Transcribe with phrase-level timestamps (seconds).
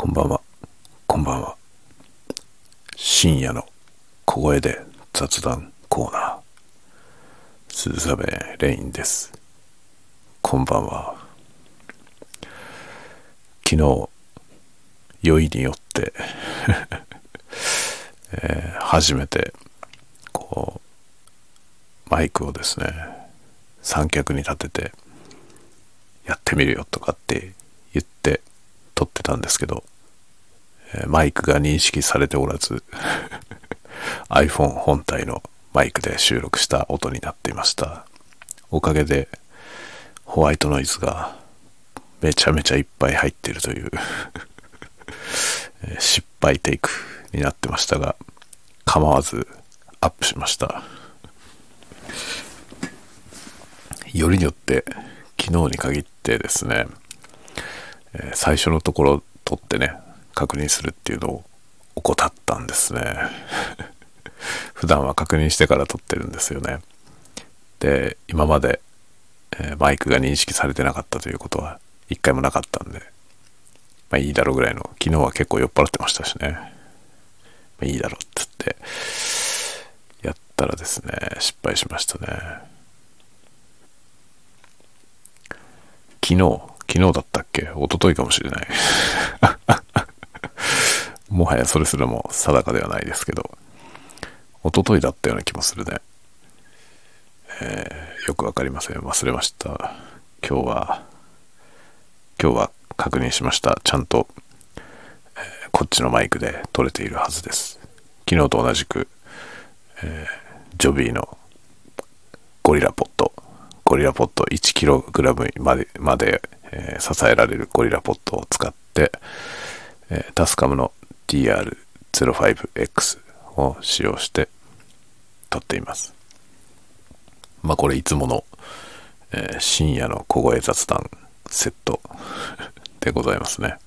[0.00, 0.40] こんばんは。
[1.06, 1.56] こんばんは。
[2.96, 3.66] 深夜の
[4.24, 4.80] 小声で
[5.12, 6.38] 雑談コーナー。
[7.68, 8.24] 鈴雨
[8.58, 9.30] レインです。
[10.40, 11.16] こんばんは。
[13.68, 14.08] 昨日、
[15.20, 16.14] 酔いによって、
[18.32, 19.52] えー初めて、
[20.32, 20.80] こ
[22.06, 22.90] う、マイクをですね、
[23.82, 24.92] 三脚に立てて、
[26.24, 27.52] やってみるよとかって
[27.92, 28.49] 言って撮って
[29.30, 29.84] たんですけど、
[31.06, 32.82] マイクが認識されておらず
[34.28, 38.06] iPhone 本体のマイクで収録した音になっていました。
[38.70, 39.28] おかげで
[40.24, 41.36] ホワイトノイズが
[42.20, 43.90] めちゃめちゃいっぱい入ってるという
[45.98, 46.90] 失敗テイク
[47.32, 48.16] になってましたが
[48.84, 49.46] 構わず
[50.00, 50.82] アップしました。
[54.12, 54.84] よりによって
[55.38, 56.86] 昨日に限ってですね、
[58.14, 59.94] え最初のところ撮ってね
[60.34, 61.44] 確認するっていうのを
[61.96, 63.02] 怠ったんですね。
[64.74, 66.80] 普段は確認してから撮ってるんですよね。
[67.78, 68.80] で今まで、
[69.52, 73.00] えマイクが認識されてなかったということは一回もなかったんで
[74.10, 76.60] まあいいだろうぐらいの昨日は結構酔っ払ってましたしね、ま
[77.82, 78.76] あ、いいだろうっつって
[80.22, 82.70] やったらですね失敗しましたね。
[86.22, 86.60] 昨日
[86.92, 87.62] 昨日だったっけ？
[87.76, 88.66] 一昨日かもしれない。
[91.30, 93.56] もはやそれすらも定かではないですけど。
[94.64, 96.00] 一昨日だったような気もするね、
[97.62, 98.96] えーよくわかりません。
[98.98, 99.94] 忘れました。
[100.46, 101.02] 今日は
[102.42, 103.80] 今日は確認しました。
[103.82, 104.28] ちゃんと、
[105.36, 107.78] えーこっちのマイクで撮れているはずです。
[108.28, 109.08] 昨日と同じく、
[110.02, 111.38] えージョビーの
[112.62, 113.32] ゴリラポット。
[113.84, 116.42] ゴリラポット 1kg までまで、
[116.72, 119.12] えー支えられるゴリラポットを使って、
[120.10, 120.92] えータスカムの
[121.28, 123.18] DR05X
[123.56, 124.48] を使用して
[125.48, 126.14] 撮っています。
[127.62, 128.44] まあこれいつもの、
[129.32, 131.10] えー深夜の小声雑談
[131.48, 132.00] セット
[133.00, 133.78] でございますね。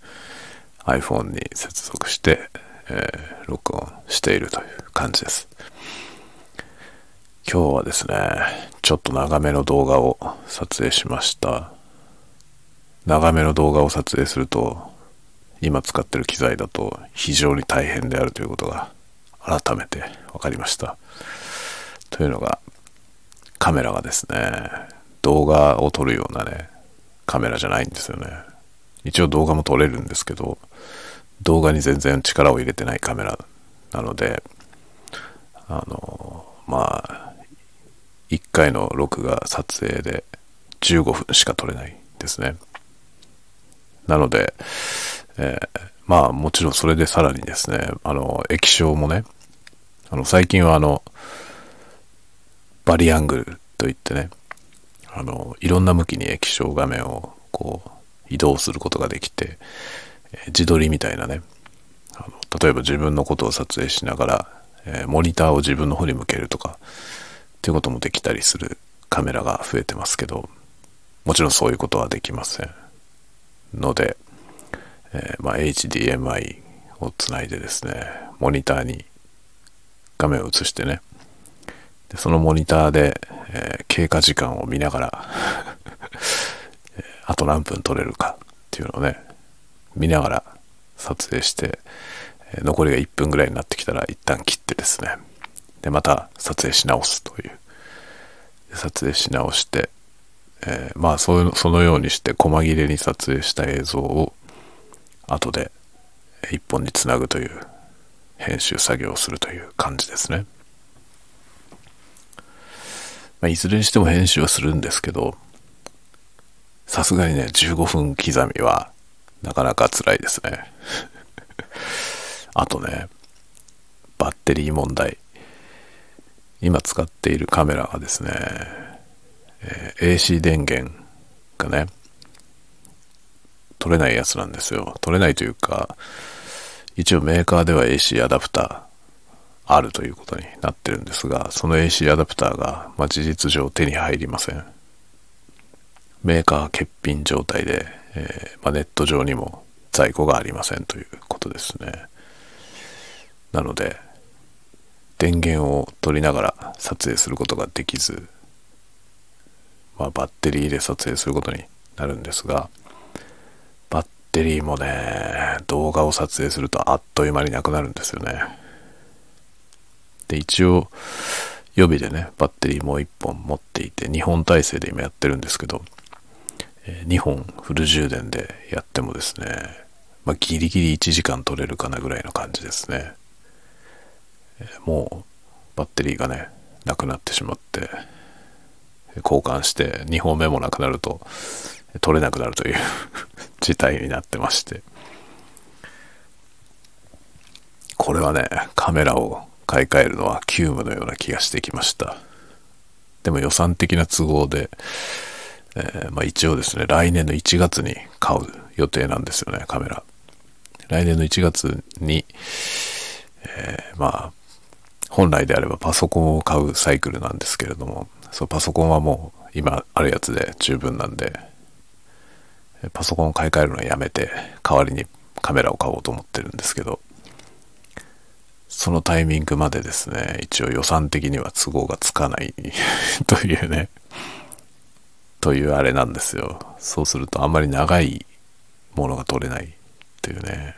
[0.86, 2.50] iPhone に接続して、
[2.90, 5.48] えー録音しているという感じです。
[7.46, 10.18] 今日はですねちょっと長めの動画を
[10.48, 11.73] 撮影しました。
[13.06, 14.92] 長めの動画を撮影すると
[15.62, 18.92] 今使ってる機材だと非常に大変であるということが
[19.42, 20.98] 改めて分かりました。
[22.10, 22.60] というのが
[23.60, 24.70] カメラがですね
[25.22, 26.70] 動画を撮るようなね
[27.26, 28.28] カメラじゃないんですよね。
[29.04, 30.58] 一応動画も撮れるんですけど
[31.42, 33.38] 動画に全然力を入れてないカメラ
[33.92, 34.44] なので
[35.68, 37.34] あのまあ
[38.30, 40.24] 1回の録画撮影で
[40.82, 42.56] 15分しか撮れないですね。
[44.08, 44.54] なので、
[45.38, 49.24] えーまあもちろんそれでさらにですねあの液晶もね
[50.10, 51.02] あの最近はあの
[52.86, 54.30] バリアングルといってね
[55.14, 57.90] あのいろんな向きに液晶画面をこう
[58.30, 59.58] 移動することができて、
[60.34, 61.42] えー自撮りみたいなね
[62.16, 64.48] あの例えば自分のことを撮影しながら、
[64.86, 68.78] えーモニターを自分の方に向けるとかっていうこともできたりする
[69.10, 70.50] カメラが増えてますけど
[71.24, 72.83] もちろんそういうことはできません。
[73.74, 74.18] ので、
[75.14, 76.62] えーまあ、HDMI
[77.00, 78.06] をつないでですね
[78.40, 79.06] モニターに
[80.18, 81.02] 画面を映してね
[82.10, 83.20] でそのモニターで、
[83.50, 85.26] えー経過時間を見ながら
[87.28, 89.24] あと何分撮れるかっていうのをね
[89.96, 90.44] 見ながら
[90.98, 91.78] 撮影して、
[92.54, 95.18] え残りが1分ぐらいになってきたら一旦切ってですね
[95.84, 97.52] でまた撮影し直すという。
[98.76, 99.90] 撮影し直して、
[100.66, 104.34] えーまあそそのようにして細切れに撮影した映像を
[105.28, 105.72] 後で
[106.52, 107.62] 一本につなぐという
[108.38, 110.46] 編集作業をするという感じですね、
[113.40, 115.36] まあ、いずれにしても編集はするんですけど
[116.86, 118.92] さすがにね15分刻みは
[119.42, 120.72] なかなか辛いですね。
[122.54, 123.08] あとね
[124.18, 125.18] バッテリー問題。
[126.62, 128.32] 今使っているカメラがですね、
[129.64, 130.92] えー AC 電源
[131.58, 131.88] がね
[133.80, 134.96] 取れないやつなんですよ。
[135.02, 135.98] 取れないというか
[136.96, 144.64] 一応メーカーでは AC アダプターあるということになってるんですがその AC アダプターが、まあ、事実上手に入りません。
[146.24, 147.86] メーカー欠品状態で、
[148.16, 152.06] えーまあ、ネット上にも在庫がありませんということですね。
[153.52, 153.98] なので
[155.18, 158.28] 電源を取りながら撮影することができず、
[159.98, 161.64] まあ、バッテリーで撮影することに
[161.96, 162.70] なるんですが
[163.90, 168.42] バッテリーもね、動画を撮影するとあっという間になくなるんですよね。
[170.28, 170.90] で、一応、
[171.76, 175.84] 予備でね、バッテリーもう1本持っていて、2本体制で今やってるんですけど、
[176.86, 179.48] 2本フル充電でやってもですね、
[180.26, 183.14] まあ、ギリギリ1時間取れるかなぐらいの感じですね。
[184.86, 186.48] もう、バッテリーがね、
[186.86, 187.90] なくなってしまって、
[189.18, 191.22] 交換して2本目もなくなると、
[192.02, 192.76] 取れなくなるという
[193.62, 194.82] 事態になってまして。
[197.98, 202.18] これはね、カメラを買い替えるのは急務のような気がしてきました。
[203.24, 204.70] でも予算的な都合で、
[205.76, 208.42] えー、まあ、一応ですね、来年の1月に買う
[208.76, 210.04] 予定なんですよね、カメラ。
[210.90, 212.26] 来年の1月に、
[213.58, 214.32] えー、まあ、
[215.10, 221.40] 本来であればパソコンを買うサイクルなんですけれども、そう、パソコンはもう今あるやつで十分なんで、
[222.92, 224.32] パソコンを買い替えるのはやめて、
[224.64, 225.06] 代わりに
[225.42, 227.00] カメラを買おうと思ってるんですけど、
[228.68, 232.56] そのタイミングまでですね、一応予算的には都合がつかない
[233.28, 233.90] というね、
[235.40, 236.60] というあれなんですよ。
[236.80, 238.26] そうするとあんまり長い
[238.96, 239.70] ものが取れないっ
[240.24, 240.76] ていうね、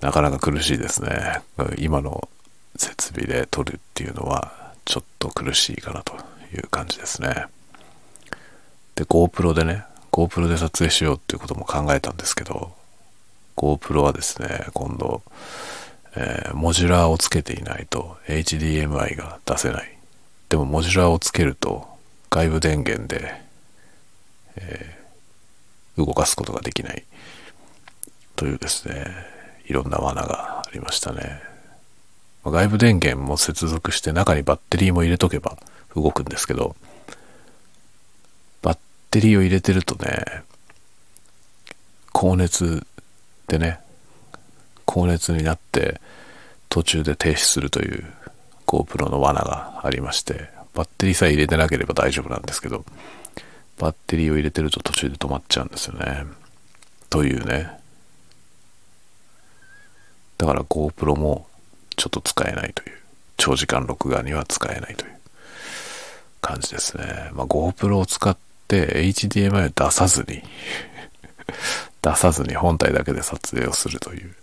[0.00, 1.42] なかなか苦しいですね。
[1.76, 2.26] 今の
[2.74, 4.65] 設備で撮るっていうのは。
[4.86, 6.14] ちょっと苦しいかなと
[6.54, 7.46] いう感じですね。
[8.94, 12.72] で、GoPro でね、GoPro で撮影しようっていうことも考えたんですけど、
[13.56, 15.22] GoPro はですね、今度、
[16.14, 19.98] えー、モジュラーをつけていないと HDMI が出せない。
[20.48, 21.86] でもモジュラーをつけると
[22.30, 23.42] 外部電源で、
[24.56, 27.04] えー、動かすことができない
[28.36, 29.04] というですね、
[29.66, 31.55] いろんな罠がありましたね。
[32.50, 35.56] 外部電源も接続して中にバッテリーも入れとけば
[35.94, 36.76] 動くんですけど、
[38.62, 38.78] バッ
[39.10, 40.42] テリーを入れてるとね、
[42.12, 42.86] 高熱
[43.48, 43.80] でね、
[44.84, 46.00] 高熱になって
[46.68, 48.04] 途中で停止するという
[48.66, 52.84] GoPro の罠がありまして、バッテリーさえ入れてなければ大丈夫なんですけど、
[53.78, 56.24] バッテリーを入れてると途中で止まっちゃうんですよね。
[57.10, 57.70] というね。
[60.38, 61.46] だから GoPro も
[61.96, 62.96] ちょっと使えないという。
[63.36, 65.12] 長時間録画には使えないという
[66.40, 67.30] 感じですね。
[67.34, 68.36] まあ、GoPro を使っ
[68.68, 70.42] て HDMI を出さずに
[72.02, 74.34] 出さずに本体だけで撮影をするという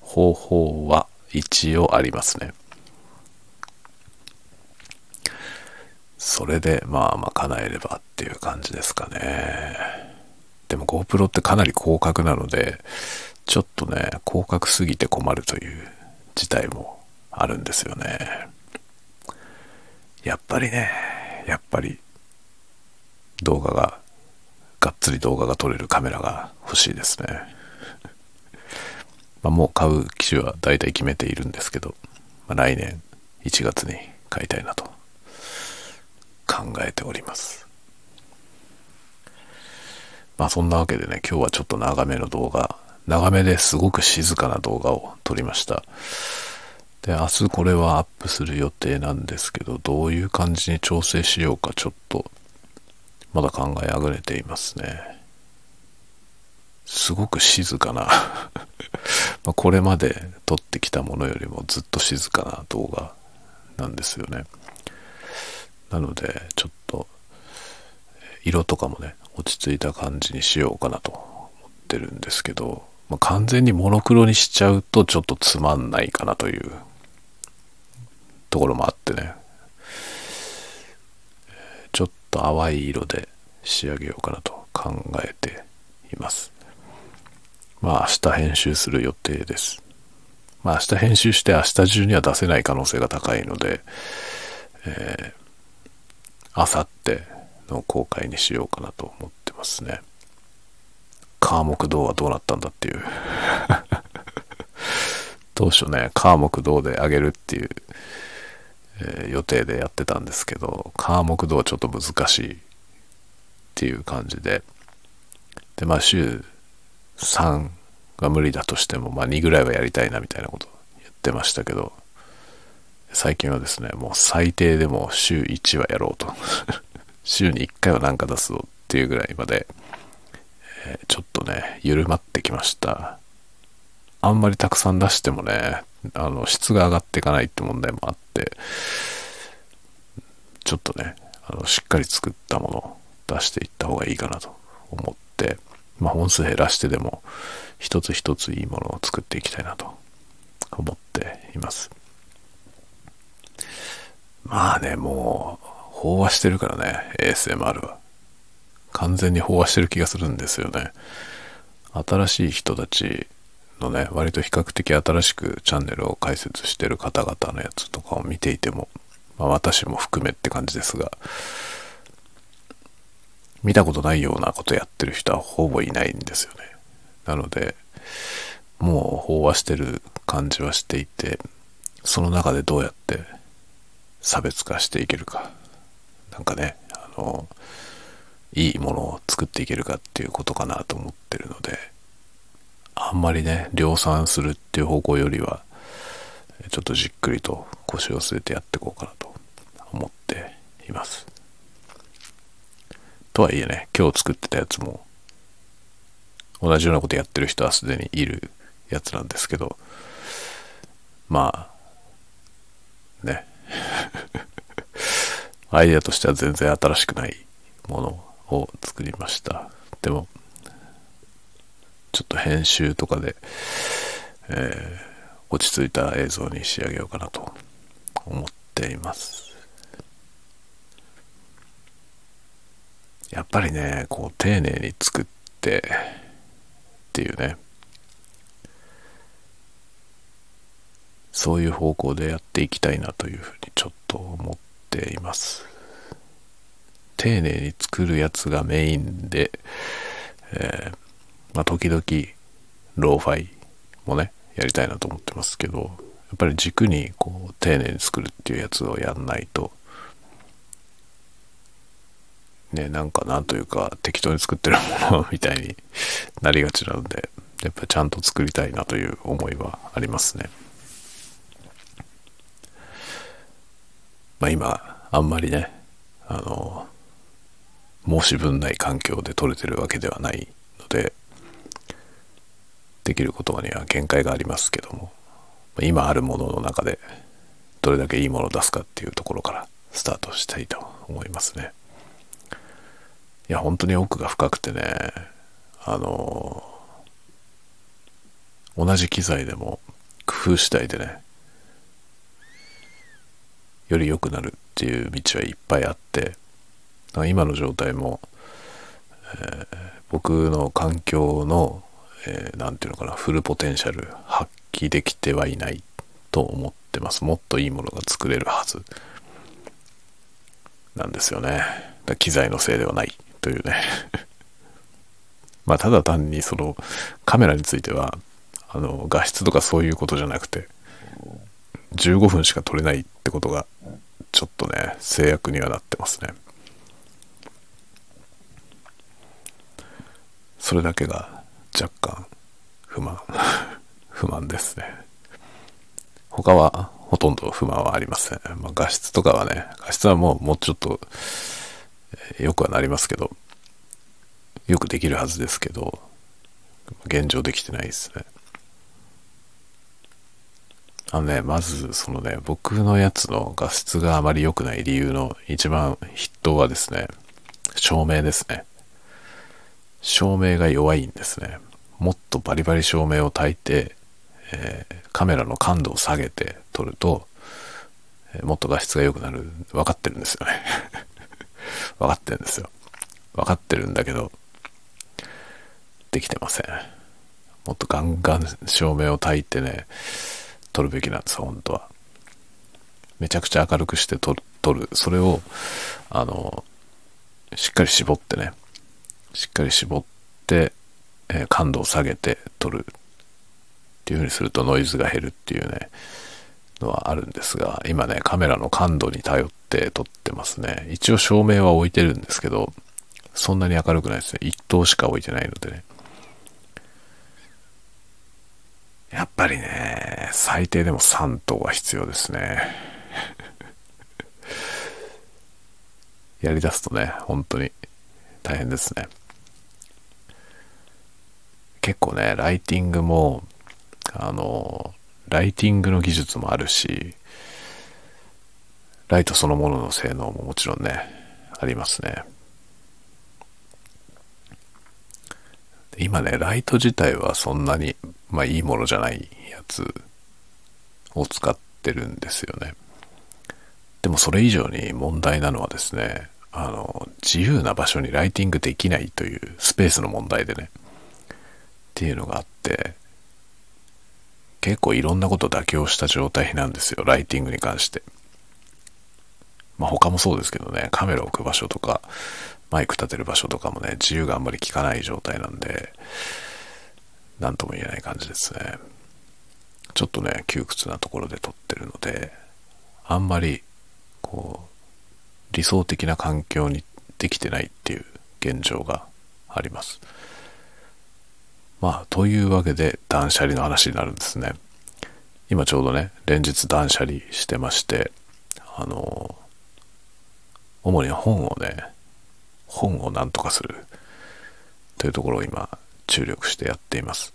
[0.00, 2.52] 方法は一応ありますね。
[6.18, 9.76] それでまあまあ叶えればっていう感じですかね。
[10.68, 12.80] でも GoPro ってかなり広角なので、
[13.44, 15.86] ちょっとね、広角すぎて困るという
[16.34, 18.48] 事態もあるんですよね。
[20.22, 20.90] やっぱりね、
[21.46, 21.98] やっぱり
[23.42, 23.98] 動画が、
[24.80, 27.28] がっつり動画が撮れるカメラが欲しいですね。
[29.42, 31.94] まあ、もう買う機種は大体決めているんですけど、
[32.48, 33.02] まあ、来年
[33.44, 33.96] 1月に
[34.30, 34.84] 買いたいなと
[36.46, 37.66] 考えております。
[40.36, 45.84] まあそんなわけでね、今日はちょっと長めの動画、長めですごく静かな動画を撮りました。
[47.02, 52.30] で、明日これはアップする予定なんですけど、どういう感じに調整しようかちょっと、
[53.34, 55.14] まだ考えあぐれていますね。
[56.86, 58.50] すごく静かな
[59.44, 63.14] まこれまで撮ってきたものよりもずっと静かな動画
[63.76, 64.44] なんですよね。
[65.90, 67.06] なので、ちょっと、
[68.44, 76.72] 色とかもね、落ち着いた感じにしようかなと思ってるんですけど、まあ、完全にモノクロにしちゃうとちょっとつまんないかなという
[78.50, 79.32] ところもあってね、
[81.92, 83.28] ちょっと淡い色で
[83.62, 84.94] 仕上げようかなと考
[85.24, 85.64] えて
[86.12, 86.52] います。
[87.80, 89.82] まあ明日編集する予定です。
[90.62, 93.80] まあ明日編集して明日中には出せない可能性が高いので、
[94.86, 100.00] えー、明後日の公開にしようかなと思ってますね。
[101.44, 103.04] カー木道はどうなったんだっていう
[105.54, 107.68] 当初ね、カー木道であげるっていう、
[109.00, 112.56] えー、予定でやってたんですけど、カー木道はちょっと難しいっ
[113.74, 114.62] ていう感じで、
[115.76, 116.42] で、まあ週
[117.18, 117.68] 3
[118.16, 120.66] が無理だとしても、まあ2ぐらいはやりたいなみたいなこと
[121.02, 121.92] 言ってましたけど、
[123.12, 126.34] 最近はですね、もう最低でも週1はやろうと。
[127.22, 129.66] 週に1回は何か出そうっていうぐらいまで、
[131.08, 133.18] ちょっとね、緩まってきました。
[134.20, 135.82] あんまりたくさん出してもね、
[136.14, 138.52] あの、質が上がっていかないって問題もあって、
[140.64, 144.54] ちょっとね、あの、しっかり作ったものを出していった方がいいかなと
[144.90, 145.58] 思って、
[145.98, 147.22] まあ本数減らしてでも
[147.78, 149.96] 一つ一ついいものを作っていきたいなと
[150.72, 151.90] 思っています。
[154.44, 157.98] まあね、もう飽和してるからね、ASMR は。
[158.94, 160.92] 完全に飽和してる気がするんですよね。
[161.92, 163.26] 新しい人たち
[163.80, 168.88] のね、割と比較的新しくチャンネルを開設してる方々のやつとかを見ていても、
[169.36, 171.12] まあ、私も含めって感じですが、
[173.64, 176.58] 見たことないようなことやってる人はほぼいないんですよね。
[177.26, 177.74] なので、
[178.78, 181.40] もう飽和してる感じはしていて、
[182.04, 183.24] その中でどうやって
[184.20, 185.50] 差別化していけるか。
[186.30, 187.48] なんかね、あの、
[188.54, 191.76] いいものを作っていけるかっていうことかなと思ってるので、
[192.94, 195.62] あんまりね、量産するっていう方向よりは、
[196.70, 199.34] ちょっとじっくりと腰を据えてやっていこうかなと
[199.92, 200.54] 思って
[200.88, 201.26] います。
[203.32, 205.04] とはいえね、今日作ってたやつも、
[206.62, 208.50] 同じようなことやってる人はすでにいる
[208.88, 209.76] やつなんですけど、
[211.28, 211.68] ま
[213.22, 213.46] あ、ね。
[215.70, 217.44] アイデアとしては全然新しくない
[217.88, 219.70] ものを作りました。
[220.02, 220.28] でも、
[222.12, 223.34] ちょっと編集とかで、
[224.48, 227.52] えー、落ち着いた映像に仕上げようかなと
[228.26, 228.44] 思っ
[228.74, 229.54] ています。
[233.30, 235.26] やっぱりね、こう丁寧に作っ
[235.60, 237.56] てっていうね、
[241.32, 244.58] そういう方向でやっていきたいなというふうにちょっと思っ
[244.88, 245.73] ています。
[247.24, 249.50] 丁寧に作るやつがメインで、
[250.52, 250.96] えー
[251.54, 252.02] まあ、時々、
[252.96, 253.48] ローファイ
[254.04, 255.86] もね、やりたいなと思ってますけど、や
[256.34, 259.72] っぱり軸にこう、丁寧に作るっていうやつをやんないと、
[262.74, 264.76] ね、なんかなんというか、適当に作ってる
[265.10, 265.76] ものみたいに
[266.42, 267.30] なりがちなので、
[267.62, 270.50] やっぱちゃんと作りたいなという思いはありますね。
[274.40, 275.72] まあ今、あんまりね、
[276.28, 276.86] あの、
[278.06, 280.48] 申し分ない環境で撮れてるわけではない
[280.80, 281.12] ので、
[283.04, 285.12] できることには限界がありますけども
[285.80, 286.98] 今あるものの中で
[287.82, 291.72] どれだけいいものを出すかっていうところからスタートしたいと思いますね。
[293.48, 294.82] いや本当に奥が深くてね
[295.84, 296.62] あの
[298.76, 299.80] 同じ機材でも
[300.24, 301.22] 工夫次第でね
[303.88, 306.36] より良くなるっていう道はいっぱいあって
[307.26, 308.20] 今の状態も、
[309.36, 309.66] えー、
[310.10, 311.84] 僕の環境の
[312.26, 315.82] えー、ていうのかな、フルポテンシャル発揮できてはいない
[316.30, 317.24] と思ってます。
[317.24, 318.82] もっといいものが作れるはず
[320.96, 321.62] なんですよね。
[322.18, 323.82] 機材のせいではないというね。
[325.66, 326.76] まあ、ただ単にその
[327.24, 328.18] カメラについては、
[328.68, 330.68] あの、画質とかそういうことじゃなくて、
[331.94, 333.66] 15分しか撮れないってことが、
[334.32, 336.34] ちょっとね、制約にはなってますね。
[340.64, 341.28] それだけが
[341.78, 342.26] 若干
[342.86, 343.20] 不満。
[344.08, 344.96] 不満ですね。
[346.30, 351.00] 他はほとんど不満はありません、まあ、画質とかはね画質はもうもうちょっと
[352.38, 353.30] よくはなりますけど
[354.66, 355.98] よくできるはずですけど
[357.04, 358.24] 現状できてないですね。
[361.10, 367.08] あのねまずそのね僕のやつの画質があまり良くない理由の一番筆頭はですね
[367.76, 368.64] 照明ですね。
[370.04, 371.58] 照明が弱いんですね。
[371.98, 373.96] もっとバリバリ照明を焚いて、
[374.52, 377.26] えー、カメラの感度を下げて撮ると、
[378.34, 379.50] えー、もっと画質が良くなる。
[379.72, 380.62] 分かってるんですよね。
[381.98, 382.68] 分かってるんですよ。
[383.32, 384.30] 分かってるんだけど、
[386.10, 386.66] できてません。
[387.64, 389.86] もっとガンガン照明を焚いてね、
[390.74, 391.88] 撮るべきなんですよ、本当は。
[393.20, 394.42] めちゃくちゃ明るくして撮る。
[394.60, 395.40] 撮るそれを、
[396.10, 396.62] あの、
[397.54, 398.52] しっかり絞ってね、
[399.34, 400.04] しっかり絞っ
[400.46, 400.72] て、
[401.28, 402.94] えー、感度を下げて撮るっ
[404.04, 405.90] ていう風にするとノイズが減るっていうね、
[406.80, 410.88] のはあるんですが、今ね、カメラの感度に頼って撮ってますね。
[410.90, 412.72] 一応照明は置いてるんですけど、
[413.34, 414.40] そんなに明るくないですね。
[414.42, 415.84] 一灯しか置いてないのでね。
[419.10, 422.76] やっぱりね、最低でも3灯は必要ですね。
[426.42, 427.72] やりだすとね、本当に
[428.42, 429.08] 大変ですね。
[431.84, 433.44] 結構ね、ライティングも、
[434.14, 434.94] あの、
[435.28, 437.14] ライティングの技術もあるし、
[439.08, 440.98] ライトそのものの性能ももちろんね、
[441.60, 442.24] ありますね。
[445.98, 447.96] 今ね、ライト自体はそんなに、
[448.30, 449.84] まあいいものじゃないやつ
[451.14, 452.72] を使ってるんですよね。
[454.00, 460.70] でもそれ以上に問題なのはですね、あの、自由な場所にライティングできないというスペースの問題でね、
[461.94, 462.94] っていうのがあって、
[464.60, 468.02] 結構いろんなこと妥協した状態なんですよ、ライティングに関して。
[469.78, 472.00] まあ他もそうですけどね、カメラ置く場所とか、
[472.70, 475.92] マイク立てる場所とかもね、自由があんまり効かない状態なんで、
[477.38, 478.78] 何とも言えない感じですね。
[479.94, 482.32] ちょっとね、窮屈なところで撮ってるので、
[483.06, 483.62] あんまり、
[484.20, 484.66] こ
[485.52, 486.82] う、理想的な環境に
[487.18, 488.04] できてないっていう
[488.40, 489.06] 現状が
[489.48, 490.00] あります。
[491.84, 494.54] まあ、というわけで断捨離の話になるんですね。
[495.50, 498.10] 今ちょうどね、連日断捨離してまして、
[498.74, 499.36] あの、
[500.82, 501.84] 主に本をね、
[502.66, 503.84] 本を何とかする
[504.96, 505.68] というところを今
[506.06, 507.34] 注力してやっています。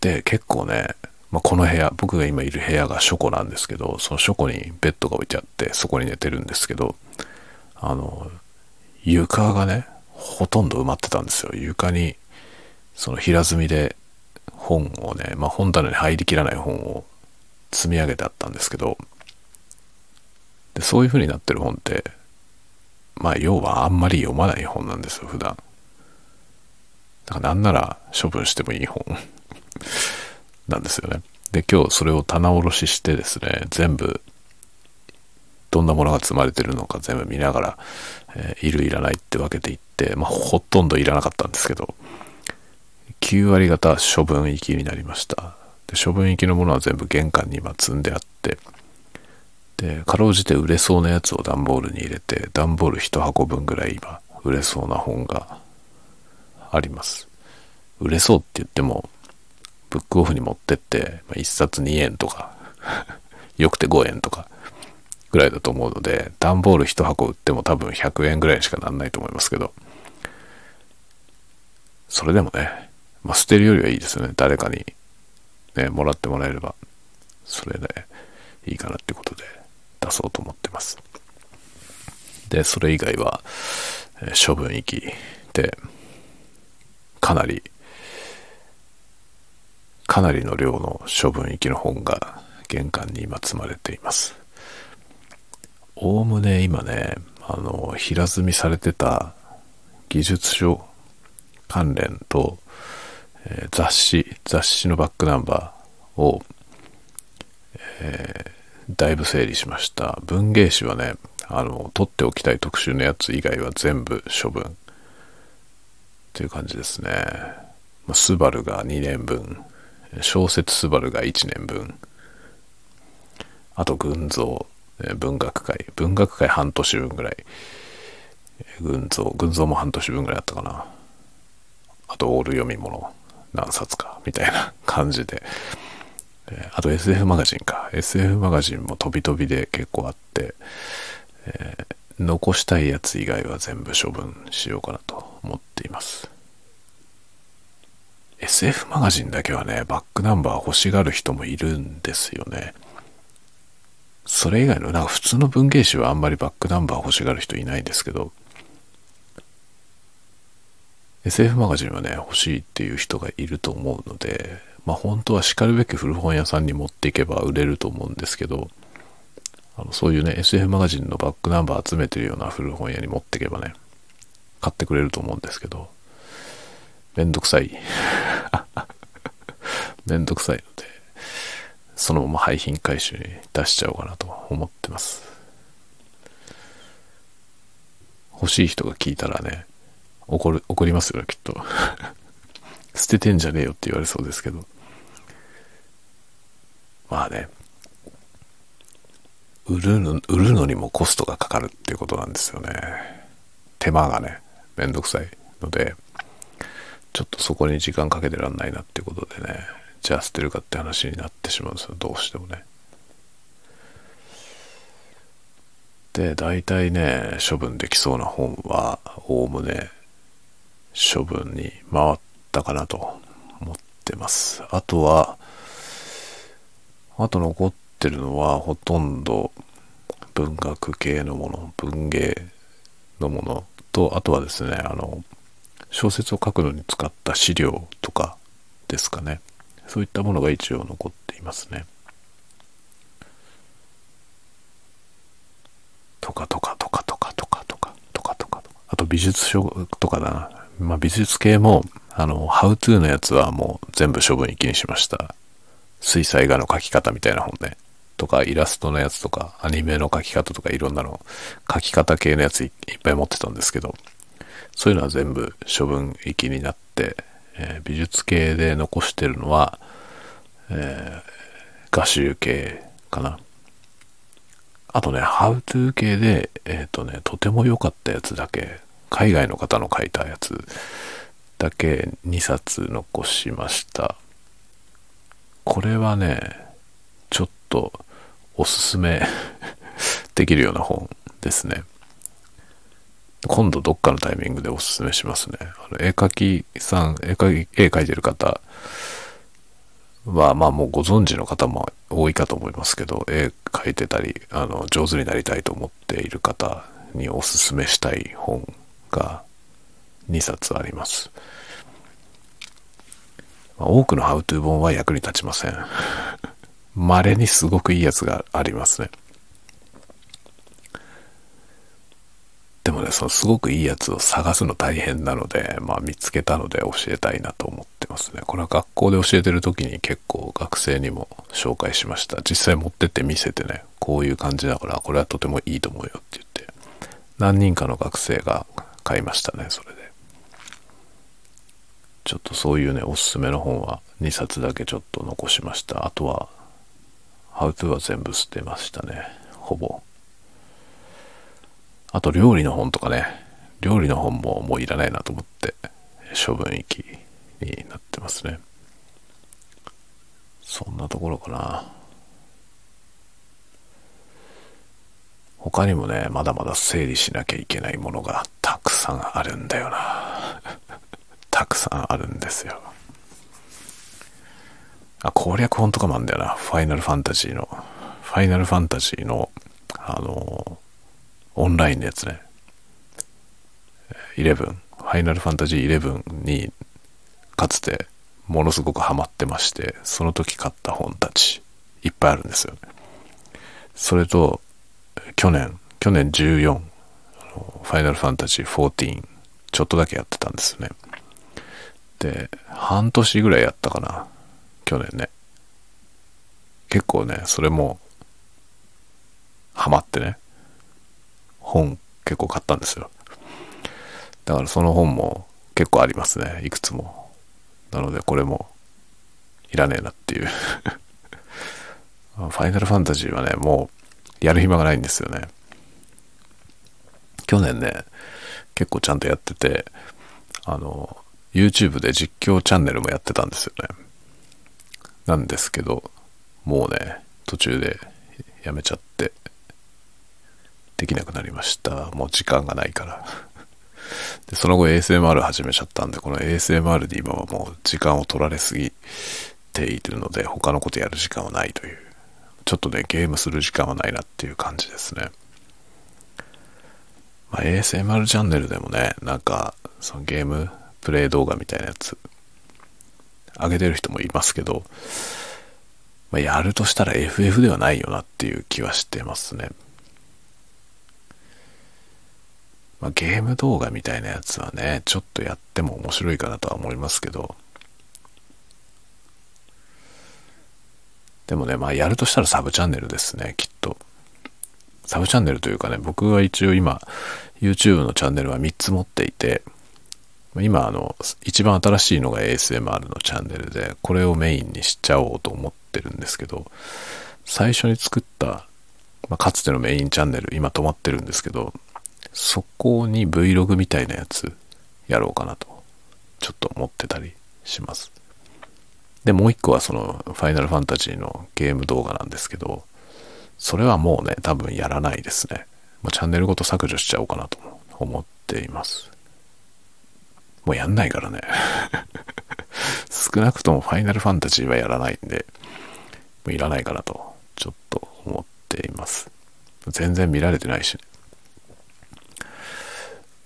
[0.00, 0.96] で、結構ね、
[1.30, 6.96] まあ、この部屋、僕が今いる部屋が書庫なんですけど、その書庫にベッドが置いてあって、そこに寝てるんですけど、
[7.76, 8.32] あの、
[9.04, 11.52] 床がね、ほとんど埋まってたんですよ。
[11.54, 12.16] 床に、
[12.94, 13.96] その平積みで
[14.50, 17.04] 本をね、まあ、本棚に入りきらない本を
[17.70, 18.96] 積み上げてあったんですけど、
[20.74, 22.04] でそういう風になってる本って、
[23.16, 25.56] まあ要はあんまり読まない本なんですよ、普段。
[27.26, 29.04] だからなんなら処分してもいい本
[30.68, 31.22] なんですよね。
[31.52, 34.20] で、今日それを棚卸ししてですね、全部、
[35.70, 37.78] どんなものが積まれてるのか全部見ながら、
[38.34, 39.85] えー、いるいらないって分けていって、
[40.16, 41.94] まあほとんどいらなかったんですけど、
[43.20, 45.56] 9割方処分行きになりました。
[45.86, 48.58] で、処分行きのものは全部玄関に今積んであって、
[49.76, 55.58] で、かろうじて売れそうなやつを段ボールに入れて、段ボール1箱分ぐらい今、売れそうな本が
[56.70, 57.28] あります。
[58.00, 59.08] 売れそうって言っても、
[59.90, 62.56] ブックオフに持ってって、ま、1冊2円とか
[63.56, 64.48] よくて5円とか、
[65.30, 69.72] ぐらいだと思うので、段ボール1箱売っても多分100円ぐらいしかなんないと思いますけど、
[72.08, 72.90] それでもね、
[73.22, 74.32] まあ、捨てるよりはいいですよね。
[74.36, 74.84] 誰かに、
[75.74, 76.74] ね、もらってもらえれば、
[77.44, 78.06] それで
[78.66, 79.56] いいかなってことで。
[80.06, 80.98] 出そうと思ってます。
[82.48, 83.42] で、それ以外は、
[84.22, 85.02] え処分行き
[85.52, 85.76] で、
[87.20, 87.62] かなり、
[90.06, 94.34] かなりの量の処分行きの本が玄関に今積まれています。
[95.96, 99.34] おおむね今ね、あの、平積みされてた
[100.08, 100.85] 技術書
[101.68, 102.58] 関連と、
[103.46, 106.42] えー、雑誌、雑誌のバックナンバーを、
[108.00, 108.56] えー
[108.88, 110.20] だいぶ整理しました。
[110.24, 111.14] 文芸誌はね、
[111.48, 114.62] あの、取っておきたい特集のやつ以外は全部処分。
[114.62, 114.66] っ
[116.32, 117.10] ていう感じですね。
[118.06, 119.64] まあ、スバルが2年分、
[120.20, 121.98] 小説スバルが1年分、
[123.74, 124.66] あと群像、
[125.16, 127.36] 文学界、文学界半年分ぐらい、
[128.80, 130.86] 群像、群像も半年分ぐらいあったかな。
[132.08, 133.12] あとオール読み物
[133.52, 135.42] 何冊か、みたいな感じで、
[136.48, 137.90] えあと SF マガジンか。
[137.92, 140.54] SF マガジンも飛び飛びで結構あって、
[141.46, 146.30] えー、残したいやつ以外は全部処分しようかなと思っています。
[148.38, 152.74] SF マガジンだけはね、バックナンバー欲しがる人もいるんですよね。
[154.26, 158.32] それ以外の、なんか普通の文芸誌はあんまりバックナンバー欲しがる人いないんですけど、
[161.26, 168.70] SF マガジンはね、欲しいっていう人がいると思うので、まあ本当は叱るべき古本屋さんに持っていけば売れると思うんですけど、
[169.76, 173.74] あのそういうね、SF マガジンのバックナンバー集めてるような古本屋に持っていけばね、
[174.60, 175.90] 買ってくれると思うんですけど、
[177.16, 177.72] めんどくさい。
[180.06, 180.84] めんどくさいので、
[181.96, 185.24] そのまま廃品回収に出しちゃおうかなと思ってます。
[188.34, 189.65] 欲しい人が聞いたらね、
[190.28, 191.56] 怒る、怒りますよ、きっと。
[192.94, 194.64] 捨ててんじゃねえよって言われそうですけど。
[197.10, 197.48] まあね、
[199.66, 202.70] 売るの、売るのにもコストがかかるっていうことなんですよね。
[203.78, 204.40] 手間がね、
[204.76, 205.28] めんどくさい
[205.60, 205.94] ので、
[207.12, 209.60] ちょっとそこに時間かけてらんないなっていうことでね、
[210.02, 212.64] じゃあ捨てるかって話になってしまうんですよ、どうしてもね。
[216.12, 219.90] で、大体ね、処分できそうな本は、おおむね、
[220.96, 222.16] 処分に回っ
[222.52, 223.20] たかなと
[223.60, 224.62] 思ってます。
[224.70, 225.36] あとは、
[227.18, 229.52] あと残ってるのはほとんど
[230.34, 232.46] 文学系のもの、文芸
[233.20, 233.64] のもの。
[233.92, 235.24] と、あとはですね、あの、
[235.90, 238.36] 小説を書くのに使った資料とか
[238.88, 239.40] ですかね。
[239.86, 241.86] そういったものが一応残っていますね。
[246.20, 249.62] とかとかとかとかとかとかとかとかあと美術書
[250.00, 250.55] とかだな。
[250.78, 251.84] まあ美術系も
[252.18, 255.34] あの、ハウトゥーのやつはもう全部処分きにしました。
[256.00, 257.76] 水彩画の描き方みたいな本ね。
[258.16, 261.20] とか、イラストのやつとか、アニメの描き方とか、いろんなの、
[261.68, 262.70] 描き方系のやついっ
[263.02, 263.94] ぱい持ってたんですけど、
[264.74, 267.18] そういうのは全部処分行きになって、
[267.58, 269.78] えー、美術系で残してるのは、
[270.70, 271.22] えー、
[271.90, 273.38] 画集系かな。
[274.88, 280.64] あとね、ハウトゥー系で、えっ、ー、とね、とても良かったやつだけ、海外の方の書いたやつ
[281.58, 284.16] だけ2冊残しました。
[285.64, 286.56] これはね、
[287.30, 287.92] ちょっと
[288.56, 289.26] おすすめ
[290.34, 291.08] できるような本
[291.40, 291.84] ですね。
[293.46, 295.58] 今度どっかのタイミングでおすすめしますね。
[295.60, 298.60] あの絵描きさん、絵描き、絵描いてる方
[300.26, 308.66] は、まあもうご存知の方も多いかと思いますけど、絵描いてたり、あの、上手になりたいと思っている方におすすめしたい本
[309.10, 309.42] が
[310.30, 311.30] 2冊あります。
[313.78, 315.76] 多くのハウトゥー本は役に立ちません。
[316.94, 319.10] 稀にすごくいいやつがありますね。
[322.84, 328.42] でもね、そのすごくいいやつを探すの大変なので、まあ見つけたので教えたいなと思ってますね。
[328.46, 332.40] これは学校で教えてる時に結構学生にも紹介しました。
[332.48, 336.72] 実際持ってって見せてね、こういう感じだから、これはとてもいいと思うよって言って、
[337.38, 338.66] 何人かの学生が
[339.06, 340.10] 買いましたね、それで。
[342.24, 346.04] ちょっとそういうね、おすすめの本は2冊だけちょっと残しました。
[346.04, 346.48] あとは、
[347.52, 349.28] ハウトゥーは全部捨てましたね。
[349.52, 350.02] ほぼ。
[352.10, 353.26] あと料理の本とかね、
[353.80, 355.76] 料理の本ももういらないなと思って、
[356.44, 357.04] 処分域
[357.60, 358.58] になってますね。
[360.62, 361.95] そんなところかな。
[365.70, 370.62] 他にもね、まだまだ整理しなきゃいけないものがたくさんあるんだよな。
[371.50, 372.80] たくさんあるんですよ。
[375.22, 376.50] あ、攻略本とかもあるんだよな。
[376.50, 377.84] ファイナルファンタジーの。
[378.22, 379.50] ファイナルファンタジーの、
[379.98, 380.78] あの、
[381.56, 382.40] オンラインのやつね。
[384.36, 384.54] 11。
[384.54, 386.72] ファイナルファンタジー11に、
[387.56, 388.06] かつて
[388.46, 391.60] ものすごくハマってまして、その時買った本たち、
[392.04, 392.78] いっぱいあるんですよね。
[393.96, 394.60] それと、
[395.36, 399.22] 去年、去年14、ファイナルファンタジー14、
[399.72, 400.90] ちょっとだけやってたんですね。
[402.18, 404.26] で、半年ぐらいやったかな。
[404.84, 405.28] 去年ね。
[406.88, 407.98] 結構ね、それも、
[409.74, 410.38] ハマってね。
[411.60, 413.10] 本結構買ったんですよ。
[414.44, 416.60] だからその本も結構ありますね。
[416.64, 417.30] いくつも。
[417.90, 418.68] なのでこれも
[419.72, 420.46] いらねえなっていう
[422.36, 423.95] ファイナルファンタジーはね、もう
[424.40, 425.48] やる暇がないんですよね。
[427.46, 428.04] 去年ね、
[428.74, 429.86] 結構ちゃんとやってて、
[430.64, 431.16] あの、
[431.54, 433.88] YouTube で実況チャンネルもやってたんですよね。
[435.26, 436.10] なんですけど、
[436.64, 437.98] もうね、途中で
[438.64, 439.32] やめちゃって、
[440.96, 442.10] できなくなりました。
[442.12, 443.24] もう時間がないから
[444.46, 448.92] で、その後 ASMR 始めちゃったんで、この ASMR で今はもう時間を取られすぎ
[449.72, 451.98] ているので、他のことやる時間はないという。
[452.66, 455.30] ちょっとね、ゲームする時間はないなっていう感じですね。
[457.52, 460.68] まあ、ASMR チャンネルでもね、なんか、そのゲーム
[461.00, 462.18] プレイ動画みたいなやつ、
[463.56, 464.82] 上げてる人もいますけど、
[466.32, 469.70] まあ、やるとしたら FF ではないよなっていう気はしてますね。
[473.00, 477.54] まあ、ゲーム動画みたいなやつはね、ちょっとやっても面白いかなとは思いますけど、
[481.46, 483.96] でもね、まあやるとしたらサブチャンネルですね、きっと。
[485.04, 487.00] サブチャンネルというかね、僕は一応今、
[487.60, 489.62] YouTube のチャンネルは3つ持っていて、
[490.62, 496.70] 今あの一番新しいのが ASMR のチャンネルでこれをメインにしちゃおうと思ってるんですけど
[497.44, 498.66] 最初に作った、
[499.28, 501.72] まあ、かつてのメインチャンネル今止まってるんですけど
[502.32, 504.52] そこに Vlog みたいなやつ
[505.08, 505.82] やろうかなと
[506.38, 507.32] ちょっと思ってたり
[507.64, 508.10] します
[509.26, 512.84] でもう一個はそのファイナルファンタジーのゲーム動画なんですけど
[513.58, 515.66] それはもうね多分やらないですね。
[516.02, 517.58] もうチャンネルごと削除しちゃおうかなと
[517.98, 519.10] 思っています。
[520.64, 521.40] もうやんないからね。
[523.10, 525.46] 少なくともファイナルファンタジーはやらないんで、
[526.44, 529.30] もういらないかなと、ちょっと思っています。
[529.88, 531.00] 全然見られてないし、ね、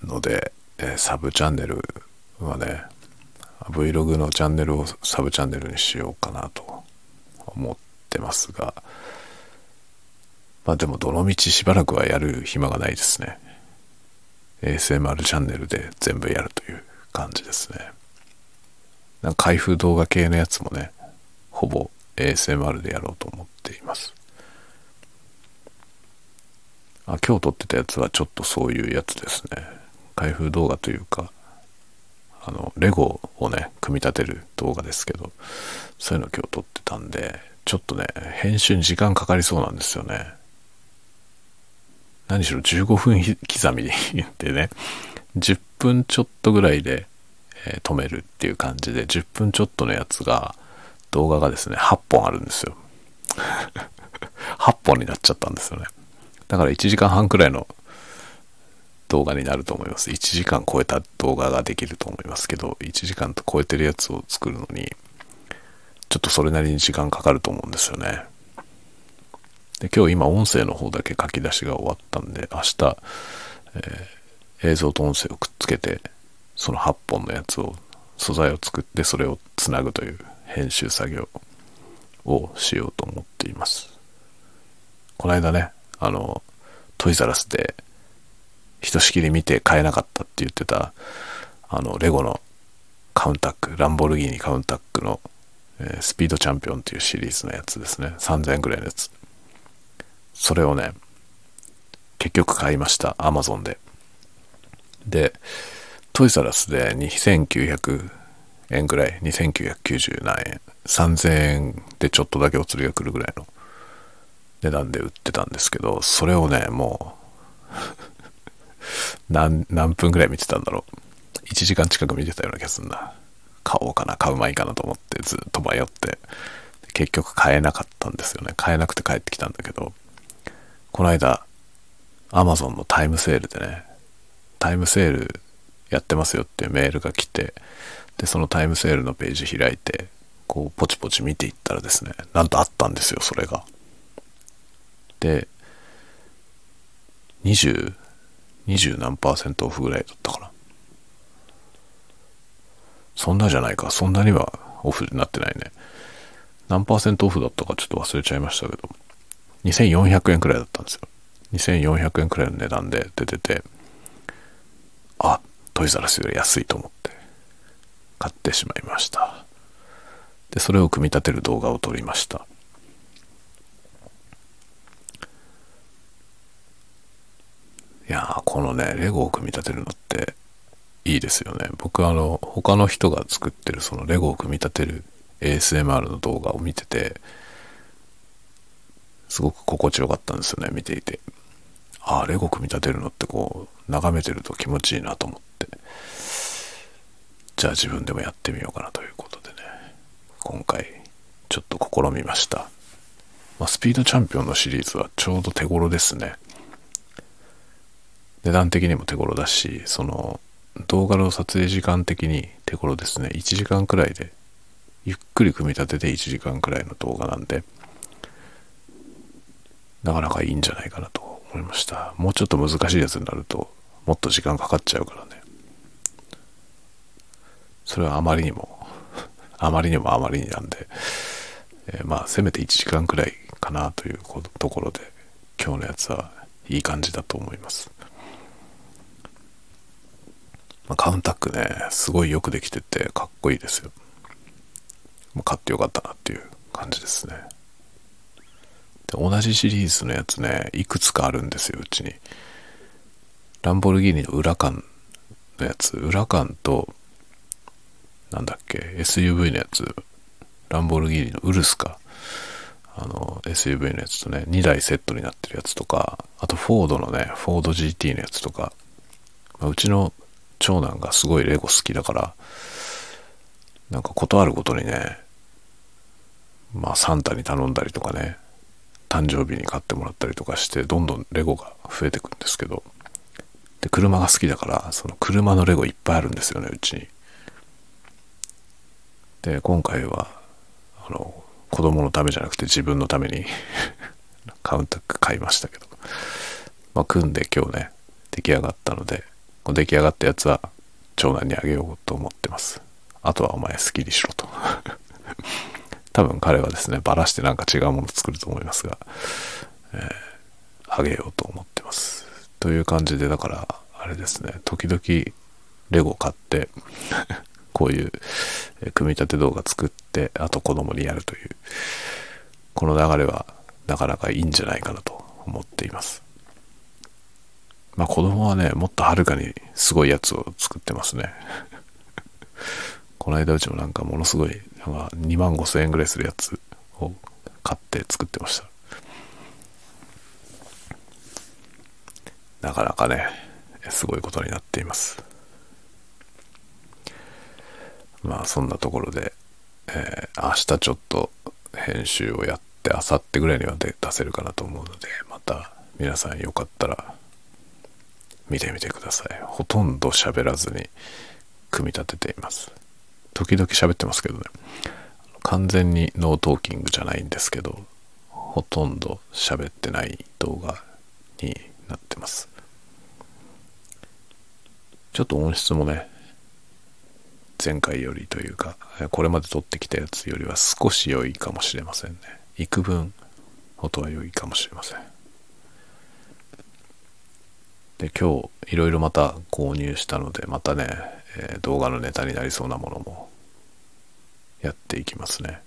[0.05, 1.83] ので、え、サブチャンネル
[2.41, 2.83] はね
[3.71, 6.85] Vlog のチャンネルをサブチャンネルにしようかなと
[7.47, 7.77] 思っ
[8.09, 8.75] てますが
[10.65, 13.39] まあでもどのみちしばらくはやる暇がないですね。
[14.63, 17.91] ASMR チャンネルで全部やるという感じですね。
[19.23, 20.93] なんか開封動画系のやつもね
[21.51, 24.15] ほぼ ASMR でやろうと思っています。
[27.07, 29.65] あ今日撮ってたやつはちょっとそういうやつですね。
[30.15, 31.33] 開封動画というか
[32.43, 35.33] あのレゴをね組み立てる動画ですけど
[35.99, 38.07] そういうの今日撮ってたんでちょっとね
[38.41, 40.27] 編集に時間かかりそうなんですよね。
[42.29, 43.91] 何しろ15分刻み
[44.39, 44.71] でね
[45.37, 47.07] 10分ちょっとぐらいで、
[47.67, 50.55] え、止めるっていう感じで10分ちょっとのやつが
[51.11, 52.77] 動画がですね8本あるんですよ。
[54.59, 55.87] 8本になっちゃったんですよね。
[56.49, 57.67] だから1時間半くらいの
[59.11, 60.11] 動画になると思います。
[60.11, 64.91] 1時間超えた動画ができると思いますけど、1時間超えてるやつを作るのに、
[66.09, 68.23] ちょっとそれなりに時間かかると思うんですよね。
[69.81, 72.97] で今日今音声の方だけ書き出しが終わったんで、明日、
[73.75, 76.01] えー、映像と音声をくっつけて、
[76.55, 77.75] その8本のやつを、
[78.17, 81.29] 素材を作ってそれをつなぐという編集作業
[82.25, 83.91] をしようと思っています。
[85.17, 86.43] この間ね、あの、
[86.97, 87.75] トイザラスで
[88.81, 90.93] ひとしきり見て買えなかったって言ってた、
[91.69, 92.41] あの、レゴの
[93.15, 95.21] カウンタック、ランボルギーニカウンタックの、
[95.79, 98.15] えー、スピードチャンピオンっていうシリーズのやつですね。
[98.19, 99.11] 3000円ぐらいのやつ。
[100.35, 100.93] それをね、
[102.19, 103.15] 結局買いました。
[103.19, 103.79] アマゾンで。
[105.07, 105.35] で、
[106.13, 108.11] トイザラスで2900
[108.71, 113.47] 円ぐらい、2990何円、3000円でちょっとだけお釣りが来るぐらいの
[114.63, 117.17] 値段で売ってたんですけど、それをね、も
[117.73, 118.20] う
[119.29, 121.37] 何、何分ぐらい見てたんだろう。
[121.47, 123.13] 1時間近く見てたような気がするな。
[123.63, 126.19] 買おうかな、買うまいかなと思ってずっと迷って、
[126.93, 128.53] 結局買えなかったんですよね。
[128.57, 129.93] 買えなくて帰ってきたんだけど、
[130.93, 131.45] この間、
[132.33, 133.85] アマゾンのタイムセールでね、
[134.59, 135.41] タイムセール
[135.91, 137.55] やってますよっていうメールが来て、
[138.19, 140.07] で、そのタイムセールのページ開いて、
[140.47, 143.65] こう、ポチポチ見ていったらですね、なんとあったんですよ、それが。
[145.21, 145.49] で、
[147.45, 147.95] 20、
[148.71, 150.51] 20何パーセントオフぐらいだったかな。
[153.17, 153.91] そんなじゃないか。
[153.91, 154.53] そんなには
[154.83, 155.73] オフになってないね。
[156.69, 158.89] 何パーセントオフだったかちょっと忘れちゃいましたけど、
[159.65, 161.01] 2400円くらいだったんですよ。
[161.53, 163.65] 2400円くらいの値段で出てて、
[165.19, 165.41] あ、
[165.75, 167.11] トイザラスより安いと思って
[168.19, 169.45] 買ってしまいました。
[170.51, 172.47] で、それを組み立てる動画を撮りました。
[178.11, 180.35] いやこのね、レゴを組み立てるのって
[181.05, 181.69] いいですよね。
[181.79, 185.05] 僕あの、他の人が作ってるそのレゴを組み立てる
[185.41, 187.21] ASMR の動画を見てて、
[189.29, 191.21] すごく心地よかったんですよね、見ていて。
[192.01, 195.69] ああ、レゴ組み立てるのってこう、眺めてると気持ちいいなと思って。
[197.55, 199.55] じゃあ自分でもやってみようかなということでね、
[200.41, 200.85] 今回
[201.49, 202.69] ちょっと試みました。
[203.61, 206.35] まあ、スピードチャンピオンのシリーズはちょうど手頃ですね。
[208.45, 210.41] 値段的にも手頃だし、その
[210.87, 213.29] 動画の撮影時間的に手頃ですね。
[213.35, 214.33] 1時間くらいで、
[215.05, 217.65] ゆっくり組み立てて1時間くらいの動画なんで、
[220.03, 222.15] なかなかいいんじゃないかなと思いました。
[222.17, 223.71] もうちょっと難しいやつになると、
[224.07, 225.43] もっと時間かかっちゃうからね。
[227.85, 228.87] それはあまりにも、
[229.59, 230.87] あまりにもあまりになんで、
[231.89, 234.19] えー、まあ、せめて1時間くらいかなという
[234.59, 235.01] ところで、
[235.63, 236.31] 今日のやつは
[236.69, 237.91] いい感じだと思います。
[240.91, 243.93] まあ、カウンタックね、すごいよくできててかっこいいですよ。
[245.35, 247.35] まあ、買ってよかったなっていう感じですね。
[249.07, 252.13] で、同じシリーズのやつね、いくつかあるんですよ、うちに。
[253.63, 254.83] ランボルギーニの裏缶
[255.61, 256.93] のやつ、裏缶と、
[258.33, 259.95] なんだっけ、SUV のやつ、
[260.71, 262.01] ランボルギーニのウルスか。
[262.97, 268.73] あの、SUV のやつとね、2台セットになってるやつとか、あとフォードのね、フォード GT のやつとか、
[269.61, 270.13] まあ、うちの
[270.61, 272.35] 長男がすごいレゴ好きだから、
[273.91, 275.19] なんか断るごとにね、
[276.73, 278.37] まあサンタに頼んだりとかね、
[279.09, 282.85] 誕生日に買ってもらったりとかして、どんどんレゴが増えてくんですけど、
[283.81, 287.09] で、車が好きだから、その車のレゴいっぱいあるんですよね、うちに。
[289.43, 290.29] で、今回は、
[291.09, 291.35] あの、
[291.71, 293.47] 子供のためじゃなくて自分のために
[294.63, 295.87] カウンタック買いましたけど、
[296.95, 297.91] まあ、組んで今日ね、
[298.31, 299.25] 出来上がったので、
[299.67, 300.61] 出来上がったやつは
[301.17, 302.81] 長男にあげようと思ってます。
[303.23, 304.49] あとはお前好きにしろと。
[306.13, 308.99] 多分彼はですねバラしてなんか違うもの作ると思いますが、
[309.93, 312.27] えー、あげようと思ってます。
[312.59, 313.69] という感じでだから
[313.99, 315.01] あれですね時々
[315.91, 316.69] レゴ買って
[317.73, 318.13] こういう
[318.95, 321.51] 組み立て動画作ってあと子供にやるという
[322.75, 323.47] この流れは
[323.87, 326.23] なかなかいいんじゃないかなと思っています。
[328.01, 331.35] まあ子供はねもっとはるかにすごいやつを作ってますね。
[333.19, 336.59] この間うちもなんかものすごいなんか2万5千円ぐらいするやつ
[336.99, 337.13] を
[337.63, 338.65] 買って作ってました。
[342.63, 343.27] なかなかね
[343.91, 345.23] すごいことになっています。
[348.23, 349.35] まあそんなところで、
[349.89, 351.31] えー、明日ちょっと
[351.75, 357.20] 編集をやって明後日ぐらいには出せるかなと思うのでまた皆さんよかったら
[358.51, 359.41] 見てみてください。
[359.45, 360.91] ほとんど喋らずに
[361.71, 362.71] 組み立てています。
[363.33, 364.45] 時々喋ってますけどね。
[365.43, 367.85] 完全に no talking じゃないんですけど
[368.29, 370.83] ほとんど喋ってない動画
[371.41, 371.59] に
[371.89, 372.49] なってます。
[375.13, 376.09] ちょっと音質もね
[377.63, 378.77] 前回よりというか
[379.11, 382.19] これまで撮ってきたやつよりは少し良いかもしれませんね。
[382.59, 383.13] 幾分
[383.79, 384.99] 音は良いかもしれません。
[388.01, 390.89] で今日いろいろまた購入したのでまたね、
[391.37, 393.29] えー、動画のネタになりそうなものも
[394.63, 395.61] やっていきますね。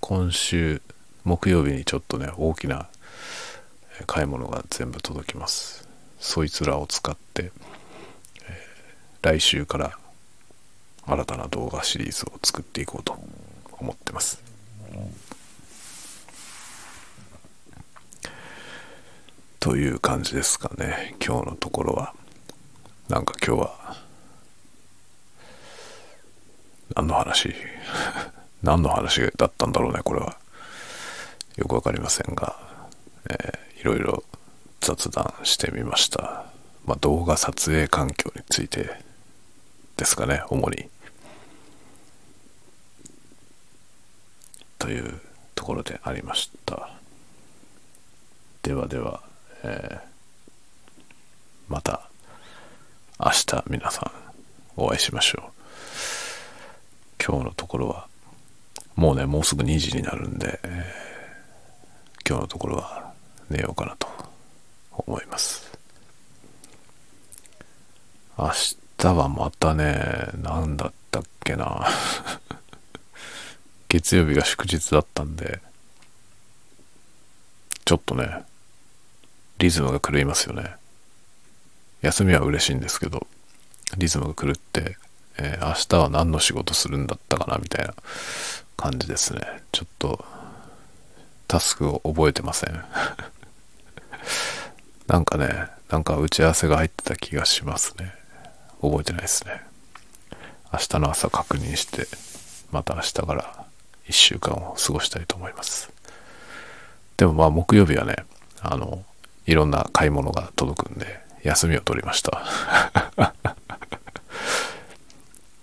[0.00, 0.82] 今週
[1.22, 2.88] 木曜日にちょっとね大きな
[4.08, 5.88] 買い物が全部届きます。
[6.18, 7.52] そいつらを使って、
[8.48, 9.96] えー、来週から
[11.06, 13.16] 新たな動画シリーズを作っていこうと
[13.78, 14.42] 思ってます、
[19.70, 22.12] という感じですかね今日のところは
[23.08, 23.96] なんか今日は
[26.96, 27.54] 何の話？
[28.64, 30.36] 何の話だったんだろうねこれは
[31.54, 32.58] よくわかりませんが、
[33.30, 34.24] えー、いろいろ
[34.80, 36.46] 雑談してみました。
[36.84, 38.90] まあ、動画撮影環境について
[39.96, 40.90] ですかね、主に。
[44.80, 45.20] という
[45.54, 46.90] ところでありました。
[48.62, 49.29] ではでは、
[49.62, 50.00] えー、
[51.68, 52.08] また
[53.18, 54.10] 明日皆さん
[54.80, 55.50] お会いしましょう。
[57.22, 58.08] 今日のところは
[58.96, 63.12] もうね、もうすぐ2時になるんで、えー、今日のところは
[63.48, 64.08] 寝ようかなと
[64.92, 65.70] 思います
[68.38, 68.50] 明
[68.98, 71.86] 日はまたね何だったっけな
[73.88, 75.60] 月曜日が祝日だったんで
[77.84, 78.44] ちょっとね
[79.60, 80.74] リズムが狂いますよね
[82.02, 83.26] 休みは嬉しいんですけど
[83.96, 84.96] リズムが狂って、
[85.38, 87.94] えー、明日は何の仕事するんだったかなみたいな
[88.76, 90.24] 感じですねちょっと
[91.46, 92.84] タスクを覚えてません
[95.06, 98.14] なんかね、なんか打ち合わせが入ってた気がしますね。
[98.80, 99.60] 覚えてないですね。
[100.72, 102.06] 明日の朝確認して、
[102.70, 103.64] また明日から
[104.06, 105.90] 1週間を過ごしたいと思います。
[107.16, 108.24] でもまあ木曜日はね、
[108.60, 109.04] あの、
[109.50, 112.30] いろんな買い物が届くんで、休みを取りました。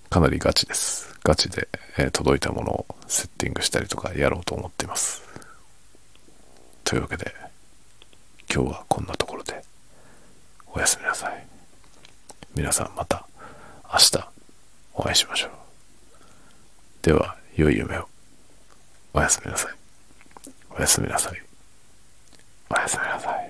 [0.10, 1.15] かなりガチです。
[1.23, 5.21] ガチで、え、届いたものをセッティングしたりとかやろうと思っています。
[6.84, 7.34] というわけで、
[8.54, 9.62] 今日はこんなところで
[10.73, 11.45] おやすみなさい
[12.56, 13.28] 皆さんまた
[13.91, 14.30] 明日
[14.93, 15.50] お会いしましょう
[17.04, 18.08] では良い夢を
[19.13, 19.71] おやすみなさい
[20.76, 21.41] おやすみなさい
[22.69, 23.47] おやすみなさい